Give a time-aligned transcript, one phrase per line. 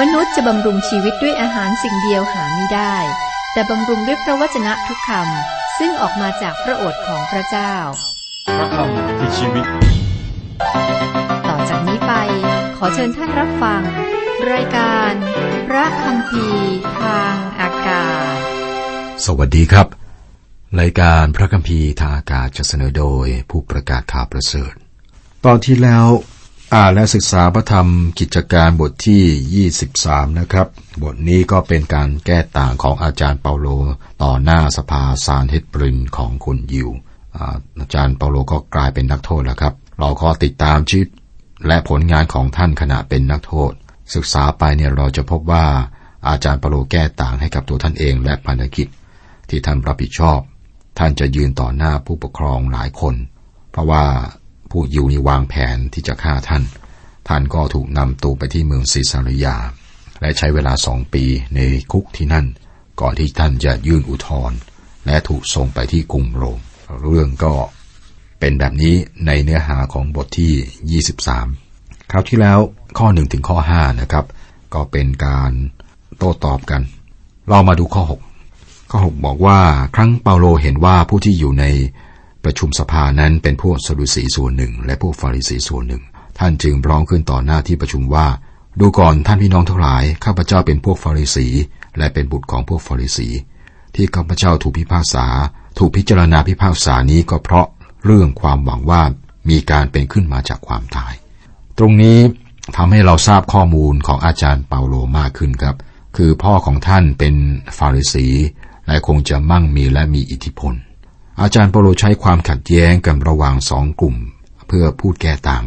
[0.00, 2.96] มนุษย์จะบำรุงชีวิตด้วยอาหารสิ่งเดียวหาไม่ได้
[3.52, 7.74] แต่บำรุงด้วยพระวจนะทุกคำซึ่งออกมาจากพระโอษฐ์ของพระเจ้า
[8.58, 9.66] พระคำคือชีวิต
[11.48, 12.12] ต่อจากนี้ไป
[12.76, 13.82] ขอเชิญท่านรับฟัง
[14.52, 15.12] รายการ
[15.68, 16.46] พระคำพี
[17.00, 18.36] ทางอากาศ
[19.24, 19.86] สวัสดีครับ
[20.80, 24.72] รายการพระคัมภีร์ทางอากาศจะเสนอโดยผู้ประกาศข่าวประเสริฐ
[25.44, 26.06] ตอนที่แล้ว
[26.74, 27.88] อ่านและศึกษาพระธรรม
[28.18, 30.68] กิจการบทที่ 23 นะครับ
[31.02, 33.68] บทนี้ก็เป็นการแก้ต่างของอาจารย์เปาโล
[34.22, 36.90] ต่อหน้าสภาซานเฮดบรินของคนยิว
[37.80, 41.08] อาจารย์เปาโลก็กลายเป็นนักโทษแล้วครับ เราก็ติดตามชีวิต
[41.66, 43.72] และผลงานของท่านขณะเป็นนักโทษ
[44.14, 45.66] ศึกษาไปเนี่ยเราจะพบว่า
[46.28, 48.88] อาจารย์เปาโลแก้ต่างให้กับตัวท่านเองและพันธกิจ
[49.48, 50.40] ที่ท่านรับผิดชอบ
[50.98, 53.14] ท่านจะยืนต่อหน้าผู้ปกครองหลายคน
[53.70, 54.04] เพราะว่า
[54.70, 56.64] ผู้ยิวนี่วางแผนที่จะฆ่าท่าน
[57.28, 59.56] ท่านก็ถูกนำตัวไปที่เมืองซิซาริยา
[60.20, 61.60] และใช้เวลาสองปีใน
[61.92, 62.46] คุกที่นั่น
[63.00, 64.58] ก่อนที่ท่านจะยื่นอุทธรณ์
[65.06, 66.60] และถูกส่งไปที่กรุงโรม
[67.02, 67.54] เรื่องก็
[68.40, 68.94] เป็นแบบนี้
[69.26, 71.00] ในเนื้อหาของบทที่
[71.62, 72.58] 23 คราวที่แล้ว
[72.98, 74.24] ข้อ1ถึงข้อ5นะครับ
[74.74, 75.52] ก็เป็นการ
[76.18, 76.82] โต้ตอบกัน
[77.48, 79.58] เรามาดูข้อ 6 ข้อ 6 บอกว่า
[79.94, 81.64] ครั้งเปาโลเห็นว่าผู้ที่อยู่ใน
[82.46, 86.02] ประชุมสภานั้นเป็นพวกสดุสีส่วนหนึ่ง และพวกฟาริสีส่วนหนึ่ง
[86.38, 88.26] ท่านจึงร้องขึ้นต่อหน้าที่ประชุมว่า
[88.80, 91.46] ดูก่อนท่านพี่น้องทั้งหลาย ข้าพเจ้าเป็นพวกฟาริสี
[91.98, 93.28] และเป็นบุตรของพวกฟาริสี
[93.94, 95.26] ที่ข้าพเจ้าถูกพิพากษา
[95.78, 97.66] ถูกพิจารณาพิพากษานี้ก็เพราะ
[98.04, 99.02] เรื่องความหวังว่า
[99.50, 101.12] มีการเป็นขึ้นมาจากความตาย
[101.78, 102.18] ตรงนี้
[102.76, 105.76] ทำให้เราทราบข้อมูลของอาจารย์เปาโลมากขึ้นครับ
[106.16, 107.34] คือพ่อของท่านเป็น
[107.78, 108.26] ฟาริสี
[108.86, 110.74] และคงจะมั่งมีและมีอิทธิพล
[111.40, 114.16] อาจารย์เปโลใช้ความขัดแย้งกันระหว่างสองกลุ่ม
[114.66, 115.64] เพื่อพูดแก้ต่าง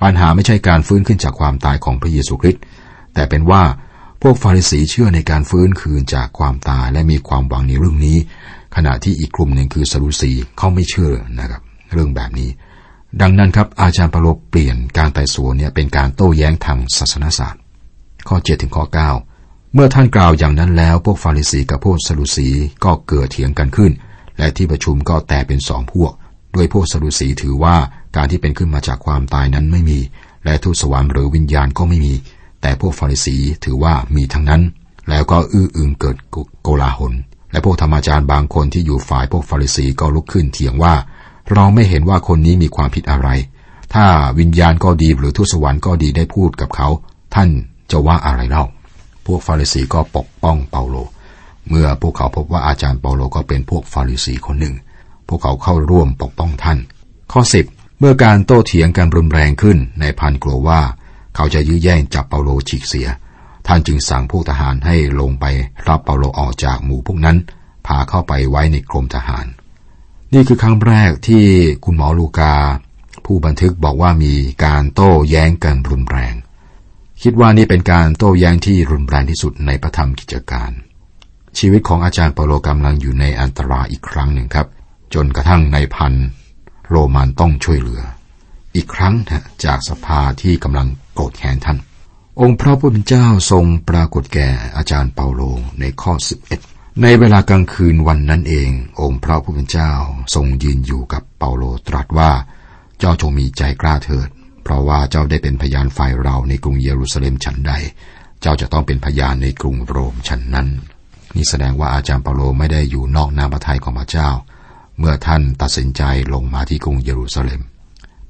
[0.00, 2.62] ปัญหาไม่ใช่การฟื้นขึ้นจากความตายของพระเยซูคริสต์
[3.14, 3.62] แต่เป็นว่า
[4.22, 8.18] พวกฟาริสีเชื่อในการฟื้นคืนจากความตายและมีความหวังในเรื่องนี้
[8.76, 11.62] ขณะที่อีกกลุ่มหนึ่งคือสรุสีเขาไม่เชื่อนะครับ
[11.92, 12.50] เรื่องแบบนี้
[13.20, 17.60] ดังนั้นครับอาจารย์เปาโลเปลี่ยนการไต่สวนเนี่ยเป็นการโต้แย้งทางศาสนศาสตร์
[18.28, 18.84] ข้อ7ถึงข้อ
[19.30, 22.48] 9เมื่อท่านกล่าวอย่างนั้นแล้ว พวกฟาริสีกับพวกสรุสี
[22.84, 23.92] ก็เกิดเถียงกันขึ้น
[24.38, 26.12] และที่ประชุมก็แตกเป็นสองพวก
[26.52, 27.76] โดยพวกสรุสีถือว่า
[28.16, 29.98] การที่เป็นขึ้นมาจากความตายนั้นไม่มี
[30.44, 32.14] และทูตสวรรค์หรือวิญญาณก็ไม่มี
[32.62, 34.62] แต่พวกฟาริสีถือว่ามีทั้งนั้น
[35.08, 36.16] แล้วก็อื้ออึงเกิด
[36.62, 37.12] โกลาหล
[37.52, 40.94] และพวกธรรมจารย์บางคนที่อยู่ฝ่ายพวกฟาริสีก็ลุกขึ้นเถียงว่า
[41.52, 43.28] เราไม่เห็นว่าคนนี้มีความผิดอะไร
[43.94, 44.06] ถ้า
[44.38, 46.88] วิญญาณก็ดีหรือทูตสวรรค์ก็ดีได้พูดกับเขา
[47.34, 47.48] ท่าน
[47.90, 48.64] จะว่าอะไรเล่า
[49.26, 50.96] พวกฟาริสีก็ปกป้องเปาโล
[51.68, 54.74] เมื่อพวกเขาพบว่าอาจารย์เปาโลก็เป็นพวกฟาริสีคนหนึ่ง
[55.28, 56.78] พวกเขาเข้าร่วมปกป้องท่าน
[57.32, 60.80] ข้อ 10 เมื่อการโต้เถียงกันรุนแรงขึ้นในพันกลัวว่า
[61.36, 63.08] เขาจะยื้อแย่งจับเปาโลฉีกเสีย
[63.66, 65.44] ท่านจึงสั่งพวกทหารให้ลงไป
[65.88, 67.36] รับเปาโลออกจากหมู่พวกนั้น
[67.86, 69.46] พาเข้าไปไว้ในกรมทหาร
[70.32, 71.44] นี่คือครั้งแรกที่
[71.84, 72.54] คุณหมอลูกา
[73.24, 74.34] ผู้บันทึกบอกว่ามี
[74.64, 76.34] การโต้แย้งกันรุนแรง
[77.22, 80.70] คิดว่านี่เป็นการโต้แย้งที่รุนแรงที่สุดในพระธรรมกิจการ
[81.58, 84.66] ชีวิตของอาจารย์เปาโลกำลังอยู่ในอันตรายอีกครั้งหนึ่งครับ
[85.14, 86.12] จนกระทั่งในพัน
[86.88, 88.02] โรมันต้องช่วยเหลือ
[88.76, 91.78] อีกครั้งนะจากสภาที่กำลังโกรธแค้นท่าน
[92.40, 95.42] องค์พระผู้เป็นเจ้าทรงปรากฏแก่อาจารย์เปาโล
[95.80, 96.12] ในข้อ
[96.58, 98.70] 11 ในเวลากลางคืนวันนั้นเอง
[99.00, 99.92] องค์พระผู้เป็นเจ้า
[100.34, 102.30] ทรงยืนอยู่กับเปาโลตรัสว่า
[102.98, 104.28] เจ้าจงมีใจกล้าเถิด
[104.62, 107.72] เพราะว่าเจ้าได้เป็นพยานฝ่ายเราในกรุงเยรูซาเล็มฉันใด
[108.40, 110.68] เจ้าจะต้องเป็นพยานในกรุงโรมฉันนั้น
[111.34, 114.28] นี่แสดงว่าอาจารย์เปาโลไม่ได้อยู่นอกน้ำพระทัยของพระเจ้า
[114.98, 116.02] เมื่อท่านตัดสินใจ
[116.34, 117.60] ลงมาที่กรุงเยรูซาเล็ม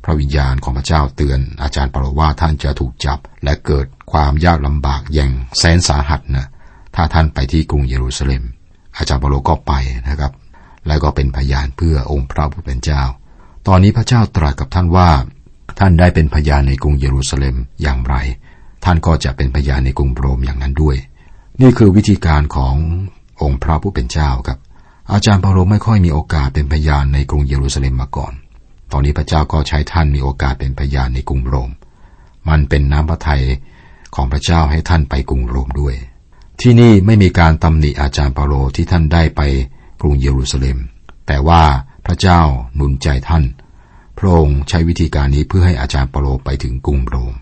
[0.04, 6.46] พระวิญญาณของพระเจ้าเตือน อาจารย์เปาโลว่าท่านจะถูกจับ และเกิดความยากลำบากอย่างแสนสาหัสนะ
[6.94, 8.42] ถ้าท่านไปที่กรุงเยรูซาเล็ม
[8.96, 9.72] อาจารย์เปาโลก็ไป
[10.08, 10.32] นะครับ
[10.86, 13.02] แล้วก็เป็นพยานเพื่อองค์พระผู้เป็นเจ้า
[13.68, 15.10] ตอนนี้พระเจ้าตรัสกับท่านว่า
[15.78, 18.14] ท่านได้เป็นพยานในกรุงเยรูซาเล็มอย่างไร
[18.84, 20.96] ท่านก็จะเป็นพยานในกรุงโรมอย่างนั้นด้วย
[21.60, 22.74] นี่คือวิธีการของ
[23.42, 24.58] องค์พระผู้เป็นเจ้าครับ
[25.12, 28.32] อาจารย์เปาโลไม่ค่อยมีโอกาสเป็นพยานในกรุงเยรูซาเล็มมาก่อน
[28.92, 31.70] ตอนนี้พระเจ้าก็ใช้ท่านมีโอกาสเป็นพยานในกรุงโรม
[32.48, 33.42] มันเป็นน้ำพระทัย
[34.14, 35.94] ของพระเจ้าให้ท่านไปกรุงโรมด้วย
[36.60, 39.40] ที่นี่ไม่มีการตำหนิอาจารย์เปาโลที่ท่านได้ไป
[40.00, 40.78] กรุงเยรูซาเล็ม
[41.26, 41.62] แต่ว่า
[42.06, 42.40] พระเจ้า
[42.74, 43.44] หนุนใจท่าน
[44.18, 47.34] พระองค์ใช้วิธีการนี้เพื่อให้อาจารย์เปาโลไปถึงกรุงโรม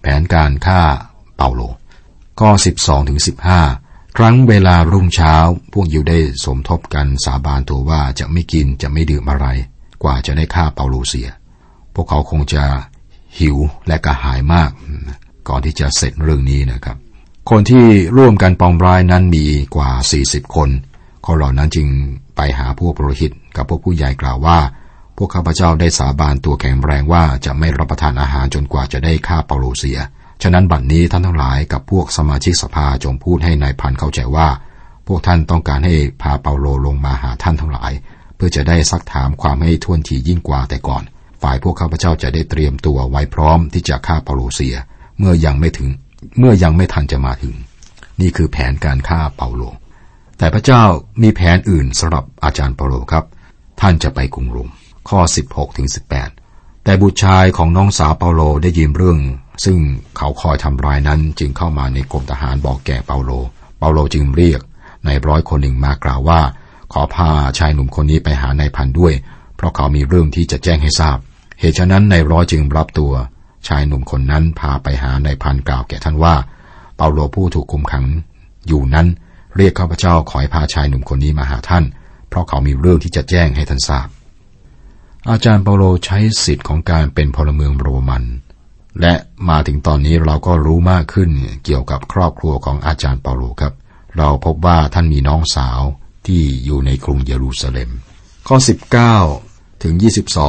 [0.00, 0.80] แผนการฆ่า
[1.36, 1.60] เปาโล
[2.44, 3.20] ข้อ 12ถึง
[3.66, 5.34] 15 ครั้งเวลารุ่งเช้า
[5.72, 9.46] พวกยิวได้สมทบกันสาบานตัวว่าจะไม่กินจะไม่ดื่มอะไร
[10.02, 11.28] กว่าจะได้ฆ่าเปาโลเสีย
[11.94, 12.64] พวกเขาคงจะ
[13.38, 13.56] หิว
[13.86, 14.70] และกระหายมาก
[15.48, 16.96] ก่อนที่จะเสร็จเรื่องนี้นะครับ
[17.50, 19.44] คนที่ร่วมกันปองร้ายนั้นมี
[19.76, 19.90] กว่า
[20.24, 20.68] 40 คน
[21.26, 21.88] คนเหล่านั้นจึง
[22.36, 24.58] ไปหาพวกปรหิตกับพวกผู้ใหญ่กล่าวว่า
[25.16, 29.98] พวกข้าพเจ้าได้สาบานตัวแข็งแรงว่าจะไม่รับประทานอาหารจนกว่าจะได้ฆ่าเปาโลเสีย
[30.42, 34.48] ฉะนั้นบัดนนี้ท่านทั้งหลายกับพวกสมาชิกสภาจงพูดให้นายพันเข้าใจว่า
[35.06, 37.92] พวกท่านต้องการให้พาเปาโลลงมาหาท่านทั้งหลาย
[38.36, 41.02] เพื่อจะได้ซักถามความให้ท่วนทียิ่งกว่าแต่ก่อน
[41.42, 44.74] ฝ่ายพวกข้าพเจ้าจะได้เตรียมตัวไว้พร้อมที่จะฆ่าเปาโลเสีย
[45.18, 45.88] เมื่อยังไม่ถึง
[46.38, 47.54] เมื่อยังไม่ทันจะมาถึง
[48.20, 49.62] นี่คือแผนการฆ่าเปาโล
[50.38, 50.82] แต่พระเจ้า
[51.22, 53.24] มีแผนอื่นสำหรับอาจารย์เปาโลครับ
[53.80, 54.70] ท่านจะไปกรุงโรม
[55.08, 55.88] ข้อ 16ถึง
[56.34, 59.18] 18 แต่บุตรชายของน้องสาวเปาโลได้ยินเรื่อง
[59.64, 59.78] ซึ่ง
[60.16, 63.30] เขาคอยทำร้ายนั้นจึงเข้ามาในกรมทหารบอกแก่เปาโล
[63.78, 64.60] เปาโลจึงเรียก
[65.04, 66.40] ในร้อยคนหนึ่งมากล่าวว่า
[66.92, 69.14] ขอพาชายหนุ่มคนนี้ไปหานายพันด้วย
[69.56, 71.18] เพราะเขามีเรื่องที่จะแจ้งให้ทราบ
[71.60, 73.12] เหตุฉะนั้นในร้อยจึงรับตัว
[73.68, 76.34] ชายหนุ่มคนนั้นพาไปหานายพันกล่าวแก่ท่านว่า
[76.96, 78.04] เปาโลผู้ถูกคุมขัง
[78.66, 79.06] อยู่นั้น
[79.56, 81.84] เรียกข้าพเจ้าขอให้พาชายหนุ่มคนนี้มาหาท่าน
[82.28, 84.08] เพราะเขามีเรื่องที่จะแจ้งให้ท่านทราบ
[85.30, 88.24] อาจารย์เปาโลใช้สิทธิ์ของการเป็นพลเมืองโรมัน
[89.00, 89.14] และ
[89.48, 91.30] มาถึงตอนนี้เราก็รู้มากขึ้น
[91.64, 93.74] เกี่ยวกับครอบครัวของอาจารย์เปาโลครับ
[94.18, 95.80] เราพบว่าท่านมีน้องสาว
[96.26, 97.90] ที่อยู่ในกรุงเยรูซาเล็ม
[98.48, 98.56] ข้อ
[99.20, 99.94] 19 ถึง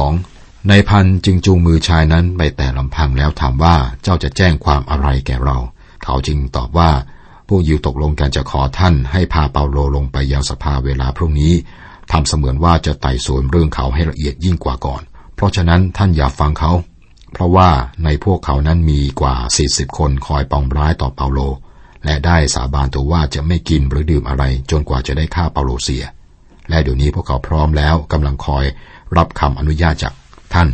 [0.06, 5.58] 22 ในพันจึงจูงมือชายนั้นไปแต่ลำพังแล้วถามว่าเจ้าจะแจ้งความอะไรแก่เรา
[6.04, 6.90] เขาจึงตอบว่า
[7.48, 11.52] พวกยิวตกลงกันจะขอท่านให้พาเปาโลลงไปยังสภาเวลาพรุ่งนี้
[12.12, 15.02] ทำเสมือนว่าจะไต่สวนเรื่องเขาให้ละเอียดยิ่งกว่าก่อน
[15.34, 16.72] เพราะฉะนั้นท่านอย่าฟังเขา
[17.32, 17.70] เพราะว่า
[18.04, 21.40] ในพวกเขานั้นมีกว่าสี่สิบคนคอยปองร้ายต่อเปาโล
[22.04, 26.04] และได้สาบานตัวว่าจะไม่กินหรือดื่มอะไรจนกว่าจะได้ฆ่าเปาโลเสีย
[26.68, 28.64] และเดี๋ยวนี้พวกเขาพร้อมแล้วกำลังคอย
[29.16, 30.14] รับคำอนุญาตจาก
[30.54, 30.68] ท่าน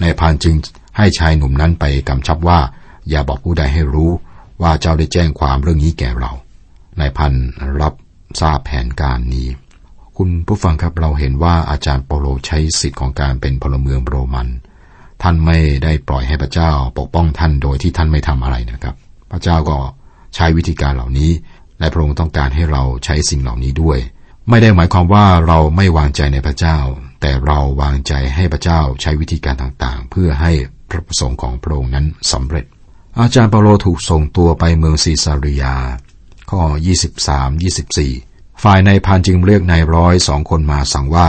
[0.00, 0.54] ในพานจึง
[0.96, 2.60] ให้ชายหนุ่มนั้นไปกำชับว่า
[3.08, 4.10] อย่าบอกผู้ใดให้รู้
[4.62, 6.32] ว่าเจ้าได้แจ้งความเรื่องนี้แก่เรา
[7.00, 7.32] นายพัน
[7.80, 7.94] รับ
[8.40, 9.48] ทราบแผนการนี้
[10.16, 14.48] คุณผู้ฟังครับเราเห็นว่าอาจารย์เปาโลใช้สิทธิ์ของการเป็นพลเมืองโรมัน
[15.22, 18.94] ท่านไม่ได้ปล่อยให้พระเจ้าปกป้องท่านโดยที่ท่านไม่ทำอะไรนะครับ
[19.30, 19.78] พระเจ้าก็
[20.34, 21.30] ใช้วิธีการเหล่านี้
[21.78, 23.98] และพระองค์ต้องการให้เราใช้สิ่งเหล่านี้ด้วย
[24.48, 26.78] ไม่ได้หมายความว่าเราไม่วางใจในพระเจ้า
[27.20, 30.52] แต่เราวางใจให้พระเจ้าใช้วิธีการต่างๆ เพื่อให้
[30.90, 32.64] พระประสงค์ของพระองค์นั้นสำเร็จ
[33.18, 35.74] อาจารย์เปาโลถูกส่งตัวไปเมืองซีซาริยา
[36.50, 36.62] ข้อ
[37.82, 41.28] 23-24 ฝ่ายในพันจึงเรียกนายร้อยสองคนมาสั่งว่า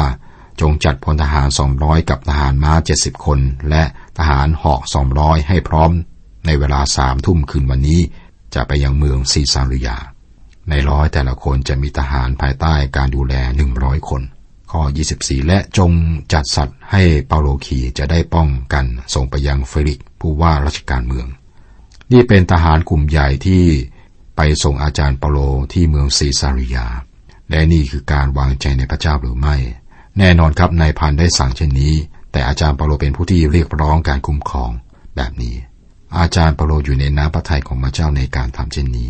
[0.61, 3.39] จงจัดพลทหารสองร้อยกับทหารม้าเจ็ดสิบคน
[3.69, 3.83] และ
[4.17, 5.91] ทหารหอกสองร้อยให้พร้อม
[6.45, 8.01] ในเวลาสามทุ่มคืนวันนี้
[8.55, 9.97] จะไปยังเมืองซีซาริยา
[10.69, 14.21] ในร้อยแต่ละคนจะมีทหารภายใต้การดูแลหนึ่งร้อยคน
[14.71, 14.81] ข้อ
[15.15, 15.91] 24 และจง
[16.33, 21.27] จัดสัตว์ให้เปาโลขี่จะได้ป้องกันส่งไปยังเฟลิกผู้ว่าราชการเมือง
[22.11, 23.63] นี่เป็นทหารกลุ่มใหญ่ที่
[24.35, 25.39] ไปส่งอาจารย์เปาโล
[25.73, 26.85] ที่เมืองซีซาริยา
[27.49, 29.55] และนี่คือการวางใจในพระเจ้าหรือไม่
[30.19, 31.93] แน่นอนครับนายพันได้สั่งเช่นนี้
[32.31, 34.71] แต่อาจารย์เปโลเป็นผู้ที่เรียกร้องการคุ้มครอง
[35.15, 35.55] แบบนี้
[36.19, 39.09] อาจารย์เปโลอยู่ในน้ำพระทัยของพระเจ้าในการทำเช่นนี้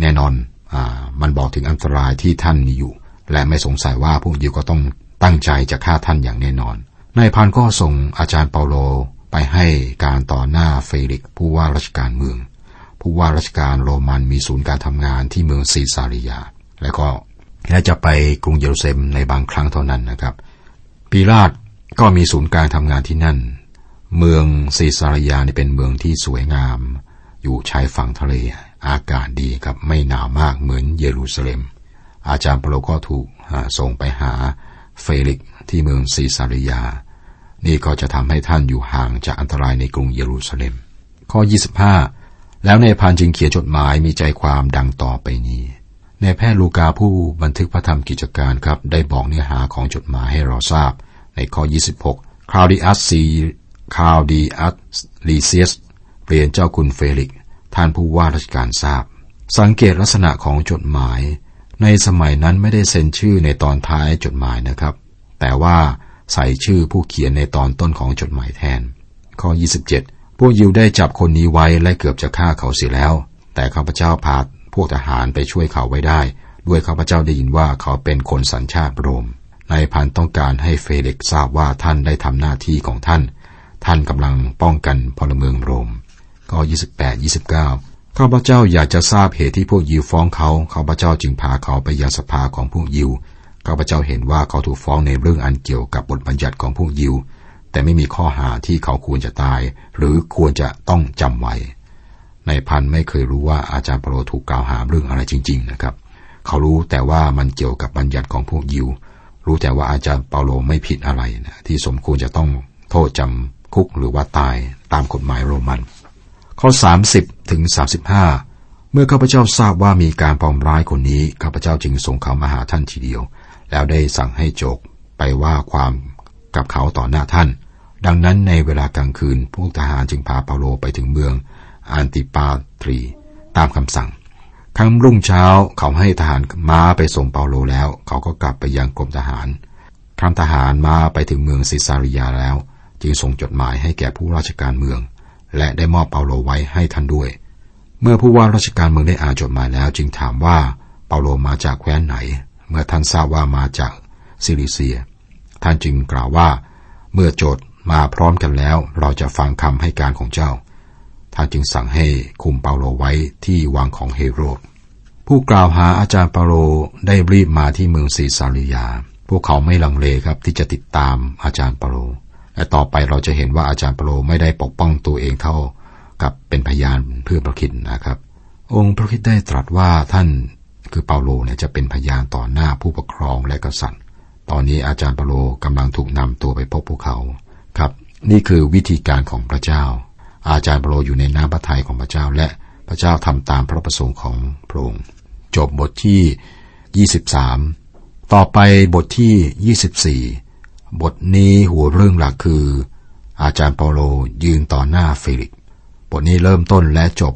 [0.00, 0.32] แน่นอน
[0.72, 0.74] อ
[1.20, 2.92] มันบอกถึงอันตรายที่ท่านมีอยู่
[3.32, 4.82] และไม่สงสัยว่าพวกยิวก็ต้อง
[5.22, 6.76] ตั้งใจจะฆ่าท่านอย่างแน่นอน
[7.18, 8.74] นายพันก็ส่งอาจารย์เปาโล
[9.30, 9.66] ไปให้
[10.04, 12.36] การต่อหน้าเฟลิกผู้ว่าราชการเมือง
[13.00, 16.40] ผู้ว่าราชการโรมันมีศูนย์การทำงานที่เมืองซีซาริยา
[16.82, 17.08] และก็
[17.68, 18.08] และจะไป
[18.44, 20.34] กรุงเยรูซาเล็มในบางครั้งเท่านั้นนะครับ
[21.10, 21.50] ปีลาด
[22.00, 23.38] ก็มีศูนย์กลารทำงานที่นั่น
[24.18, 24.44] เมือง
[24.76, 26.78] ซีซารยานี่เป็นเมืองที่สวยงาม
[27.42, 28.34] อยู่ชายฝั่งทะเล
[28.86, 31.60] อากาศดีครับไม่หนาวมากเหมือนเยรูซาเล็ม
[32.28, 33.26] อาจารย์เปโลก็ถูก
[33.78, 34.32] ส่งไปหา
[35.02, 35.38] เฟลิก
[35.68, 36.82] ที่เมืองซีซาริยา
[37.66, 40.74] นี่ก็จะทำให้ท่านอยู่ห่างจากอันตรายในกรุงเยรูซาเล็ม
[41.30, 41.40] ข้อ
[42.02, 45.62] 25 แล้วในพานจึงเขียนจดหมายมีใจความดังต่อไปนี้
[46.22, 47.12] นายแพทย์ลูกาผู้
[47.42, 50.92] บันทึกพระธรรมกิจการครับ ได้บอกเนื้อหาของจดหมายให้เราทราบ
[51.36, 51.62] ในข้อ
[52.08, 53.22] 26 คลาวดิอัสลี
[53.96, 54.98] คลาวดิอัส
[55.28, 55.72] ลีเซียส
[56.24, 57.30] เรียนเจ้าคุณเฟลิกส์
[57.74, 59.04] ท่านผู้ว่าราชการทราบ
[59.58, 61.20] สังเกตลักษณะของจดหมาย
[61.82, 64.94] ในสมัยนั้นไม่ได้เซ็นชื่อในตอนท้ายจดหมายนะครับ
[65.40, 65.78] แต่ว่า
[66.32, 68.80] ใส่ชื่อผู้เขียนในตอนต้นของจดหมายแทน
[69.40, 69.50] ข้อ
[69.94, 73.12] 27 พวกยิวได้จับคนนี้ไว้และเกือบจะฆ่าเขาเสียแล้ว
[73.54, 74.38] แต่ข้าพเจ้าพา
[74.74, 76.20] พวกทหารไปช่วยเขาไว้ได้
[76.68, 79.26] ด้วยข้าพเจ้าได้ยินว่าเขาเป็นคนสัญชาติโรม
[79.70, 83.22] นายพันต้องการให้เฟเล็กทราบว่าท่านได้ทำหน้าที่ของท่าน
[83.84, 85.88] ท่านกำลังป้องกันพลเมืองโรม
[86.50, 87.12] ข้อ28
[87.60, 93.10] 29 ข้าพเจ้าอยากจะทราบเหตุที่พวกยิวฟ้องเขา ข้าพเจ้าจึงพาเขาไปยังสภาของพวกยิว
[93.66, 97.14] ข้าพเจ้าเห็นว่าเขาถูกฟ้องในเรื่องอันเกี่ยวกับบทบัญญัติของพวกยิว
[97.70, 99.60] แต่ไม่มีข้อหาที่เขาควรจะตาย
[99.96, 101.54] หรือควรจะต้องจำไว้
[102.48, 105.94] นายพันไม่เคยรู้ว่าอาจารย์เปาโลถูกกล่าวหาเรื่องอะไรจริง ๆ นะครับ
[106.46, 108.86] เขารู้แต่ว่ามันเกี่ยวกับบัญญัติของพวกยิว
[109.46, 112.48] รู้แต่ว่าอาจารย์เปาโลไม่ผิดอะไรนะที่สมควรจะต้อง
[112.90, 114.56] โทษจำคุกหรือว่าตาย
[114.92, 115.80] ตามกฎหมายโรมัน
[116.60, 116.68] ข้อ
[117.10, 117.62] 30ถึง
[118.28, 123.20] 35 เมื่อข้าพเจ้าทราบว่ามีการปองร้ายคนนี้ข้าพเจ้าจึงส่งเขามาหาท่านทีเดียว
[123.70, 124.78] แล้วได้สั่งให้โจก
[125.18, 125.92] ไปว่าความ
[126.56, 127.48] กับเขาต่อหน้าท่าน
[128.06, 131.32] ดังนั้นในเวลากลางคืนพวกทหารจึงพาเปาโลไปถึงเมือง
[131.90, 132.48] อันติปา
[132.82, 132.98] ตรี
[133.56, 134.08] ตามคำสั่ง
[134.76, 135.44] ครั้งรุ่งเช้า
[135.78, 139.48] เขาให้ทหารม้าไปส่งเปาโลแล้ว เขาก็กลับไปยังกรมทหาร
[140.18, 142.56] ครั้งทหารมาไปถึงเมืองซิซาริยาแล้ว
[143.02, 144.98] จึงส่งจดหมายให้แก่ผู้ราชการเมือง
[145.56, 147.28] และได้มอบเปาโลไว้ให้ท่านด้วย
[148.00, 150.58] เมื่อผู้ว่าราชการเมืองได้อ่านจดหมายแล้ว จึงถามว่า
[151.06, 152.16] เปาโลมาจากแคว้นไหน
[152.68, 153.92] เมื่อท่านทราบว่ามาจาก
[154.44, 154.96] ซิลิเซีย
[155.62, 156.48] ท่านจึงกล่าวว่า
[157.14, 160.50] เมื่อโจทก์มาพร้อมกันแล้ว เราจะฟังคำให้การของเจ้า
[161.34, 162.06] ท่านจึงสั่งให้
[162.42, 163.12] คุมเปาโลไว้
[163.44, 164.60] ที่วังของเฮโรด
[165.26, 166.54] ผู้กล่าวหาอาจารย์เปาโล
[167.06, 168.84] ได้รีบมาที่เมืองซีซารียา
[169.28, 171.96] พวกเขาไม่ลังเลครับที่จะติดตามอาจารย์เปาโล
[172.54, 175.56] และต่อไปเราจะเห็นว่าอาจารย์เปาโลไม่ได้ปกป้องตัวเองเท่า
[176.22, 178.18] กับเป็นพยานเพื่อพระคิดนะครับ
[178.74, 180.28] องค์พระคิดได้ตรัสว่าท่าน
[180.92, 184.00] คือเปาโลเนี่ยจะเป็นพยานต่อหน้าผู้ปกครองและกษัตริย์
[184.50, 185.34] ตอนนี้อาจารย์เปาโล
[185.64, 187.16] กำลังถูกนำตัวไปพบพวกเขา
[187.78, 187.90] ครับ
[188.30, 189.82] นี่คือวิธีการของพระเจ้า
[190.48, 192.48] อาจารย์เปโลอยู่ในน้ำพระทัยของพระเจ้า และ
[192.88, 194.36] พระเจ้าทำตามพระประสงค์ของ
[194.70, 195.02] พระองค์
[195.56, 197.06] จบบทที่
[197.72, 198.58] 23 ต่อไป
[198.94, 202.64] บทที่ 24 บทนี้หัวเรื่องหลักคือ
[203.42, 204.00] อาจารย์เปโล
[204.44, 205.52] ยืนต่อหน้าเฟลิก
[206.10, 207.34] บทนี้เริ่มต้นและจบ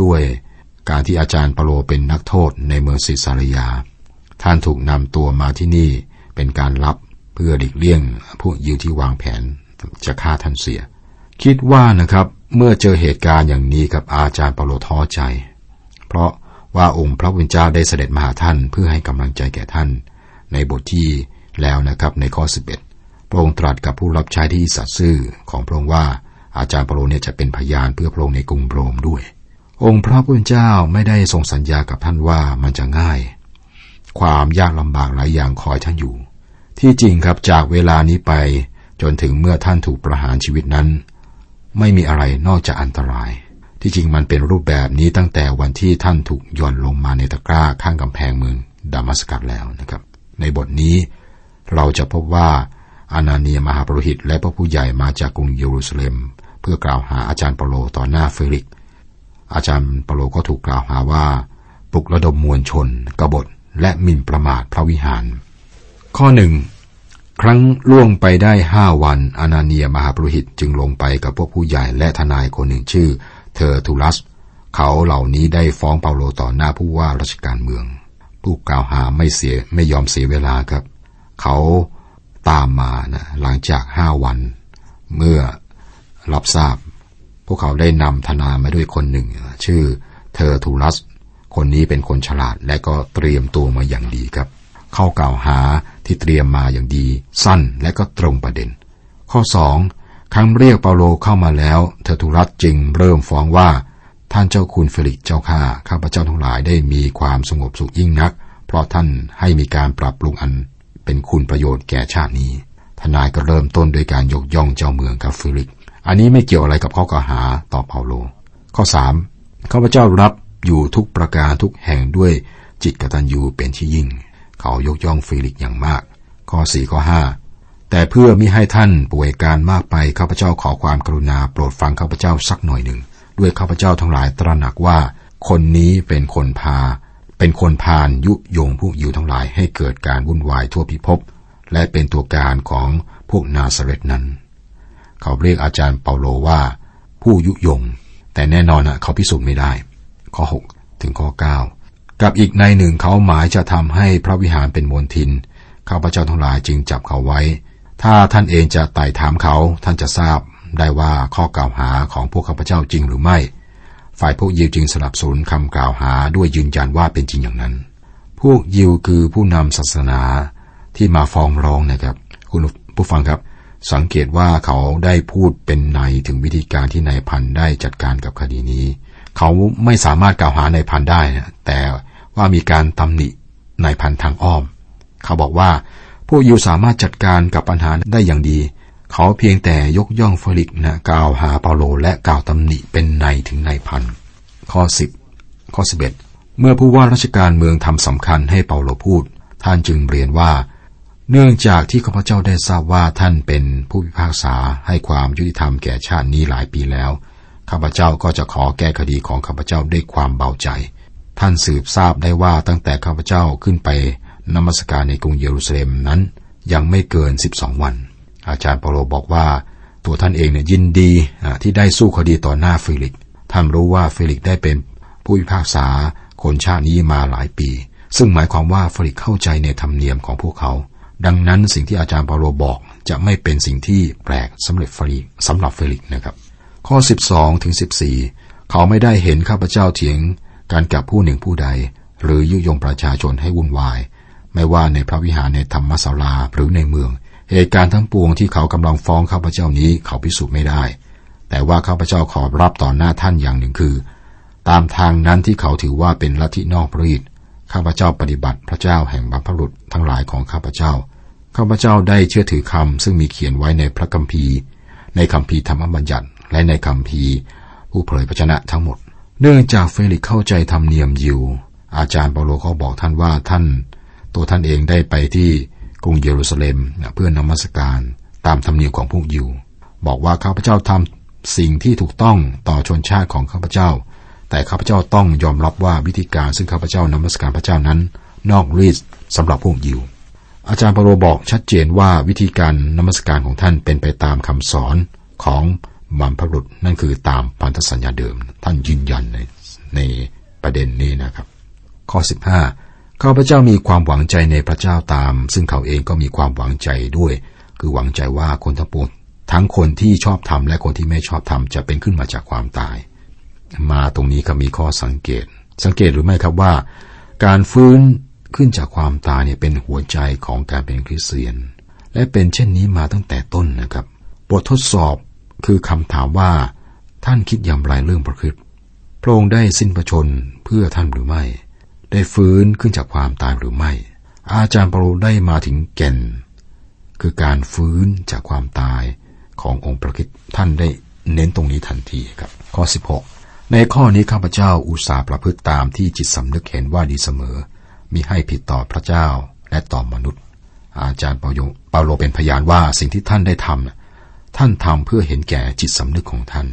[0.00, 0.20] ด้วย
[0.88, 3.66] การที่อาจารย์เปโลเป็นนักโทษในเมืองซิซาริยา
[4.42, 5.90] ท่านถูกนำตัวมาที่นี่
[6.34, 6.96] เป็นการลับ
[7.34, 8.00] เพื่อหลีกเลี่ยง
[8.40, 9.42] ผู้ยิวที่วางแผน
[10.04, 10.80] จะฆ่าท่านเสีย
[11.42, 15.20] คิดว่านะครับ เมื่อเจอเหตุการณ์อย่างนี้กับอาจารย์เปาโลท้อใจ
[16.08, 16.30] เพราะ
[16.76, 19.88] ว่าองค์พระวิญญาได้เสด็จมาหาท่านเพื่อให้กำลังใจแก่ท่าน
[20.52, 21.08] ในบทที่
[21.62, 22.44] แล้วนะครับในข้อ
[22.86, 25.16] 11 พระองค์ตรัสกับผู้รับใช้ที่สัตย์ซื่อ
[25.50, 26.04] ของพระองค์ว่า
[26.58, 29.22] อาจารย์เปาโลเนี่ยจะเป็นพยานเพื่อพระองค์ในกรุงโรมด้วย
[29.84, 33.20] องค์พระผู้เป็นเจ้าไม่ได้ทรงสัญญากับท่านว่ามันจะง่าย
[34.18, 36.14] ความยากลำบากหลายอย่างคอยท่านอยู่
[36.78, 38.32] ที่จริงครับจากเวลานี้ไป
[39.02, 40.88] จนถึงเมื่อท่านถูกประหารชีวิตนั้น
[41.78, 43.30] ไม่มีอะไรนอกจากอันตราย
[43.80, 48.56] ที่จริงมันเป็นรูปแบบนี้ตั้งแต่วันที่ท่านถูกย่อนลงมาในตะกร้าข้างกำแพงเมือง
[48.92, 50.02] ดามัสกัสแล้วนะครับ
[50.40, 50.94] ในบทนี้
[51.74, 52.48] เราจะพบว่า
[53.14, 56.14] อานาเนียมหาปรหิตและพระผู้ใหญ่มาจากกรุงเยรูซาเล็ม
[56.60, 58.66] เพื่อกล่าวหาอาจารย์เปโลต่อหน้าเฟลิก
[59.54, 61.24] อาจารย์เปโลก็ถูกกล่าวหาว่า
[61.92, 62.88] ปลุกระดมมวลชน
[63.20, 63.46] กบฏ
[63.80, 65.24] และหมิ่นประมาทพระวิหาร
[66.16, 66.52] ข้อหนึ่ง
[67.44, 73.08] ครั้งล่วงไปได้ห้าวันอนาเนียมหาปรุหิตจึงลงไปกับพวกผู้ใหญ่และทนายคนหนึ่งชื่อ
[73.56, 74.16] เธอทูลัส
[74.76, 77.84] เขาเหล่านี้ได้ฟ้องเปาโลต่อหน้าผู้ว่าราชการเมือง
[78.42, 80.84] ผู้กล่าวหาไม่เสียไม่ยอมเสียเวลาครับ
[81.40, 81.56] เขา
[82.48, 84.38] ตามมานะหลังจากห้าวัน
[85.16, 85.40] เมื่อ
[86.32, 86.76] รับทราบ
[87.46, 89.26] พวกเขาได้นำทนายมาด้วยคนหนึ่ง
[89.64, 89.82] ชื่อ
[90.36, 90.96] เธอทูลัส
[91.54, 94.48] คนนี้เป็นคนฉลาดและก็เตรียมตัวมาอย่างดีครับ
[94.96, 95.58] ข้ากล่าวหา
[96.04, 97.06] ที่เตรียมมาอย่างดี
[97.44, 98.68] สั้นและก็ตรงประเด็น
[99.30, 99.78] ข้อสอง
[100.34, 103.68] ครั้นเรียกเปาโลเข้ามาแล้วเทอทุรัสจึงเริ่มฟ้องว่า
[104.32, 108.32] ท่านเจ้าคุณเฟลิกเจ้าข้าข้าพเจ้าทั้งหลายได้มีความสงบสุขยิ่งนัก
[108.66, 109.08] เพราะท่าน
[109.40, 110.52] ให้มีการปรับปรุงอัน
[111.04, 112.52] เป็นคุณประโยชน์แก่ชาตินี้
[113.00, 115.68] ทนายก็เริ่มต้นโดยการยกย่องเจ้าเมืองกับเฟลิก
[116.06, 117.40] อันนี้ไม่เกี่ยวอะไรกับข้อกล่าวหา
[117.72, 118.12] ต่อเปาโล
[118.76, 119.14] ข้อสาม
[119.72, 120.32] ข้าพเจ้ารับ
[120.66, 122.32] อยู่ทุกประการทุกแห่งด้วย
[122.82, 124.08] จิตกตัญญูเป็นที่ยิ่ง
[124.62, 126.02] เขายกย่องฟิลิกอย่างมาก
[126.50, 127.22] ข้อสี่ข้อห้า
[127.90, 133.00] แต่เพื่อมิให้ท่านป่วยการมากไปข้าพเจ้าขอความกรุณาโปรดฟังข้าพเจ้าสักหน่อยหนึ่ง
[133.38, 134.98] ด้วยข้าพเจ้าทั้งหลายตระหนักว่า
[135.48, 136.78] คนนี้เป็นคนพา
[137.38, 141.18] เป็นคนพานยุยงผู้อยู่ทั้งหลายให้เกิดการวุ่นวายทั่วพิภพ
[141.72, 142.88] และเป็นตัวการของ
[143.30, 144.24] พวกนาซาเรตนั้น
[145.22, 146.60] เขาเรียกอาจารย์เปาโลว่า
[147.22, 147.80] ผู้ยุยง
[148.34, 149.72] แต่แน่นอนนะเขาพิสูจน์ไม่ได้
[150.34, 151.81] ข้อ 6 ถึงข้อ 9
[152.22, 155.30] กับอีกในหนึ่งเขาหมายจะทำให้พระวิหารเป็นมวลทิน
[155.88, 157.40] ข้าพเจ้าทั้งหลายจึงจับเขาไว้
[158.02, 160.38] ถ้าท่านเองจะไต่ถามเขาท่านจะทราบ
[160.78, 163.38] ได้ว่าข้อกล่าวหาของพวกข้าพเจ้าจริงหรือไม่
[164.20, 167.74] ฝ่ายพวกยิวจึงสนับสนุนคำกล่าวหาด้วยยืนยันว่าเป็นจริงอย่างนั้น
[168.40, 170.20] พวกยิวคือผู้นำศาสนา
[170.96, 172.16] ที่มาฟ้องร้องนะครับ
[172.50, 172.60] คุณ
[172.96, 173.40] ผู้ฟังครับ
[173.92, 178.84] สังเกตว่าเขาได้พูดเป็นในถึงวิธีการที่นายพันได้จัดการกับคดีนี้
[179.36, 179.50] เขา
[179.84, 181.78] ไม่สามารถกล่าวหานายพันได้นะแต่
[182.36, 183.28] ว่ามีการตำหนิ
[183.84, 184.62] นายพันทางอ้อม
[185.24, 185.70] เขาบอกว่า
[186.28, 188.58] ผู้ยิวสามารถจัดการกับปัญหาได้อย่างดี
[189.12, 194.02] เขาเพียงแต่ยกย่องเฟลิกนะกล่าวหาเปาโลและกล่าวตำหนิเป็นในถึงนายพัน
[194.72, 194.82] ข้อ
[195.28, 195.82] 10 ข้อ
[196.20, 199.24] 11 เมื่อผู้ว่าราชการเมืองทำสำคัญให้เปาโลพูด
[199.64, 200.52] ท่านจึงเรียนว่า
[201.30, 204.54] เนื่องจากที่ข้าพเจ้าได้ทราบว่าท่านเป็นผู้พิพากษา
[204.86, 207.10] ให้ความยุติธรรมแก่ชาตินี้หลายปีแล้ว
[207.70, 210.68] ข้าพเจ้าก็จะขอแก้คดีของข้าพเจ้าด้วยความเบาใจ
[211.44, 213.88] ท่านสืบทราบได้ว่าตั้งแต่ข้าพเจ้าขึ้นไป
[214.54, 216.20] นมัสการในกรุงเยรูซาเล็มนั้น
[216.72, 217.94] ยังไม่เกิน 12 วัน
[218.48, 219.46] อาจารย์เปาโลบอกว่า
[220.04, 221.10] ตัวท่านเองเนี่ยยินดี
[221.62, 223.14] ที่ได้สู้คดีต่อหน้าฟิลิก
[223.52, 224.76] ท่านรู้ว่าฟิลิกได้เป็น
[225.24, 225.86] ผู้พิพากษา
[226.42, 227.70] คนชาตินี้มาหลายปี
[228.16, 230.72] ซึ่งหมายความว่าฟิลิกเข้าใจในธรรมเนียมของพวกเขา
[231.26, 236.34] ดังนั้นสิ่งที่อาจารย์เปาโลบอกจะไม่เป็นสิ่งที่แปลกสำหรับฟิลิกสำหรับฟิลิกนะครับ
[236.88, 236.96] ข้อ
[237.30, 237.74] 12ถึง
[238.22, 240.18] 14 เขาไม่ได้เห็นข้าพเจ้าเถียง
[240.72, 241.68] กันกับผู้หนึ่งผู้ใด
[242.22, 243.98] หรือยุยงประชาชนให้วุ่นวาย
[244.54, 247.10] ไม่ว่าในพระวิหารในธรรมศาลาหรือในเมือง
[247.50, 250.82] เหตุการณ์ทั้งปวงที่เขากำลังฟ้องข้าพเจ้านี้เขาพิสูจน์ไม่ได้
[251.48, 253.94] แต่ว่าข้าพเจ้าขอรับต่อหน้าท่านอย่างหนึ่งคือ
[254.68, 257.22] ตามทางนั้นที่เขาถือว่าเป็นลัทธินอกรีต
[257.72, 260.92] ข้าพเจ้าปฏิบัติพระเจ้าแห่งบรรพบุรุษทั้งหลายของข้าพเจ้า
[261.56, 264.54] ข้าพเจ้าได้เชื่อถือคำซึ่งมีเขียนไว้ในพระคัมภีร์
[265.16, 267.32] ในคัมภีร์ธรรมบัญญัติ และในคัมภีร์
[267.90, 268.98] ผู้เผยพระชนะทั้งหมด
[269.44, 271.40] เนื่องจากเฟลิกเข้าใจธรรมเนียมยิว
[271.96, 273.64] อาจารย์เปาโลก็บอกท่านว่าท่าน
[274.34, 275.50] ตัวท่านเองได้ไปที่
[276.04, 276.78] กรุงเยรูซาเล็ม
[277.14, 278.00] เพื่อนมัสการ
[278.46, 279.46] ตามธรรมเนียมของพวกยิว
[280.06, 283.90] บอกว่าข้าพเจ้าทำสิ่งที่ถูกต้องต่อชนชาติของข้าพเจ้า
[284.50, 287.98] แต่ข้าพเจ้าต้องยอมรับว่าวิธีการซึ่งข้าพเจ้านมัสการพระเจ้านั้น
[288.50, 288.96] นอกรีด
[289.36, 290.00] สำหรับพวกยิว
[290.68, 294.96] อาจารย์เปโลบอกชัดเจนว่าวิธีการนมัสการของท่านเป็นไปตามคำสอน
[295.44, 295.64] ของ
[296.20, 299.38] บรรพบุรุษนั่นคือตามพันธสัญญาเดิม ท่านยืนยันใน
[299.94, 300.00] ใน
[300.62, 301.46] ประเด็นนี้นะครับ
[302.10, 302.20] ข้อ
[302.70, 306.88] 15ข้าพเจ้ามีความหวังใจในพระเจ้าตาม ซึ่งเขาเองก็มีความหวังใจ
[307.18, 307.32] ด้วย
[307.80, 309.08] คือหวังใจว่าคนทั้งปวง
[309.52, 312.96] ทั้งคนที่ชอบทำและคนที่ไม่ชอบทำจะเป็นขึ้นมาจากความตาย
[313.90, 315.44] มาตรงนี้ก็มีข้อสังเกต
[315.84, 316.72] สังเกตหรือไม่ครับว่า
[317.44, 318.00] การฟื้น
[318.56, 321.56] ขึ้นจากความตายเนี่ยเป็นหัวใจของการเป็นคริสเตียน
[322.14, 324.06] และเป็นเช่นนี้มาตั้งแต่ต้นนะครับ
[324.50, 325.16] บททดสอบ
[325.64, 326.52] คือคำถามว่า
[327.24, 328.54] ท่านคิดอย่างไรเรื่องประคิด
[329.22, 330.26] พระองค์ได้สิ้นพระชน
[330.64, 331.42] เพื่อท่านหรือไม่
[332.12, 333.92] ได้ฟื้นขึ้นจากความตายหรือไม่
[334.52, 336.18] อาจารย์เปาโลได้มาถึงแก่น
[337.20, 339.02] คือการฟื้นจากความตาย
[339.62, 340.88] ขององค์พระคิดท่านได้
[341.34, 342.84] เน้นตรงนี้ทันทีครับ ข้อ
[343.28, 347.56] 16 ในข้อนี้ข้าพเจ้าอุตส่าห์ประพฤติตามที่จิตสำนึกเห็นว่าดีเสมอ
[348.14, 349.26] มีให้ผิดต่อพระเจ้า
[349.70, 350.42] และต่อมนุษย์
[351.00, 354.01] อาจารย์เปาโลเป็นพยานว่าสิ่งที่ท่านได้ทำ
[354.56, 356.68] ท่านทำเพื่อเห็นแก่จิตสำนึกของท่าน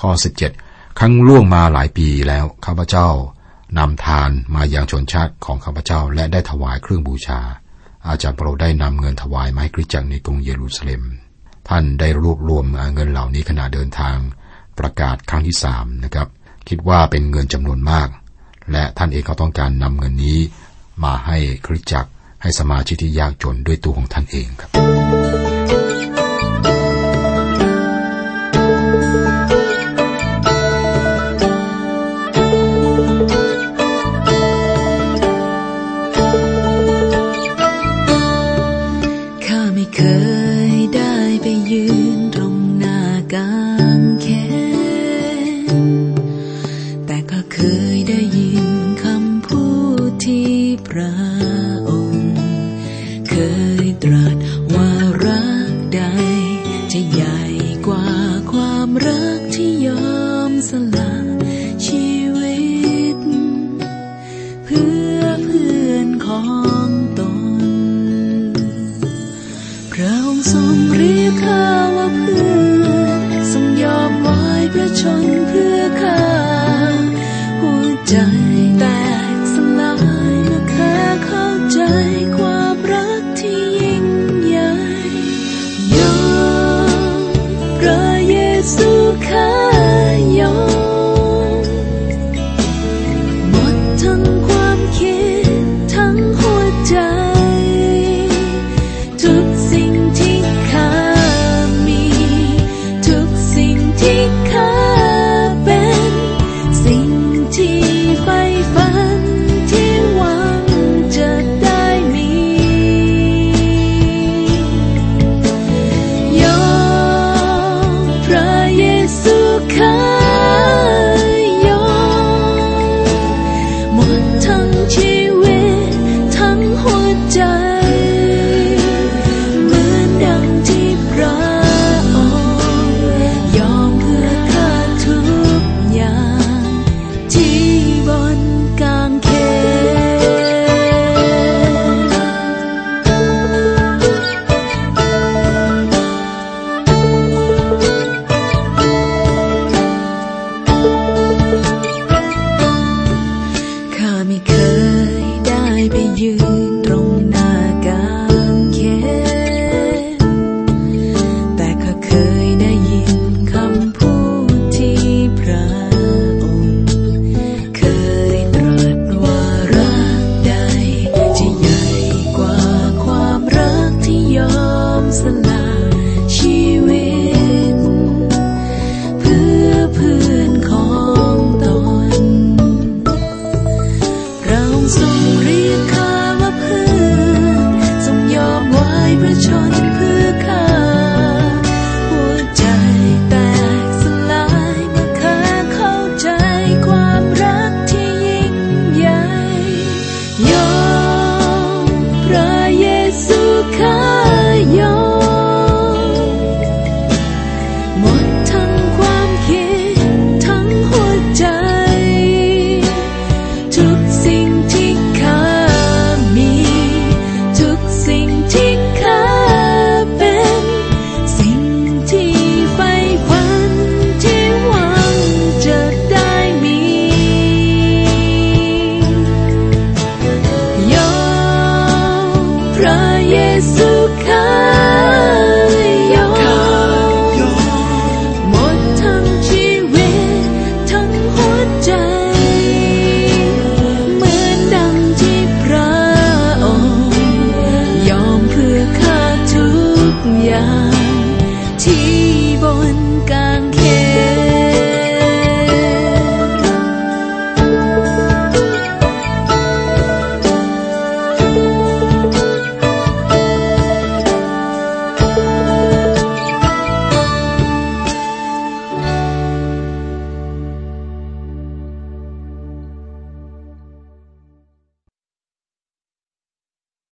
[0.00, 0.10] ข้อ
[0.54, 3.08] 17 ครั้งล่วงมาหลายปีแล้วข้าพเจ้า
[3.78, 7.40] นำทานมายังชนชาติของข้าพเจ้าและได้ถวายเครื่องบูชา
[8.08, 11.02] อาจารย์เปาโลได้นำเงินถวายไม้คริสจักรในกรุงเยรูซาเล็ม
[11.68, 14.16] ท่านได้รวบรวมเงินเหล่านี้ขณะเดินทาง
[14.78, 16.28] ประกาศครั้งที่สามนะครับ
[16.68, 18.08] คิดว่าเป็นเงินจำนวนมาก
[18.72, 20.38] และท่านเองก็ต้องการนำเงินนี้
[21.04, 22.10] มาให้คริสจักร
[22.42, 25.05] ให้สมาชิกที่ยากจนด้วยตัวของท่านเองครับ
[75.00, 76.20] ชนเพื่อข้า
[77.60, 78.14] หัวใจ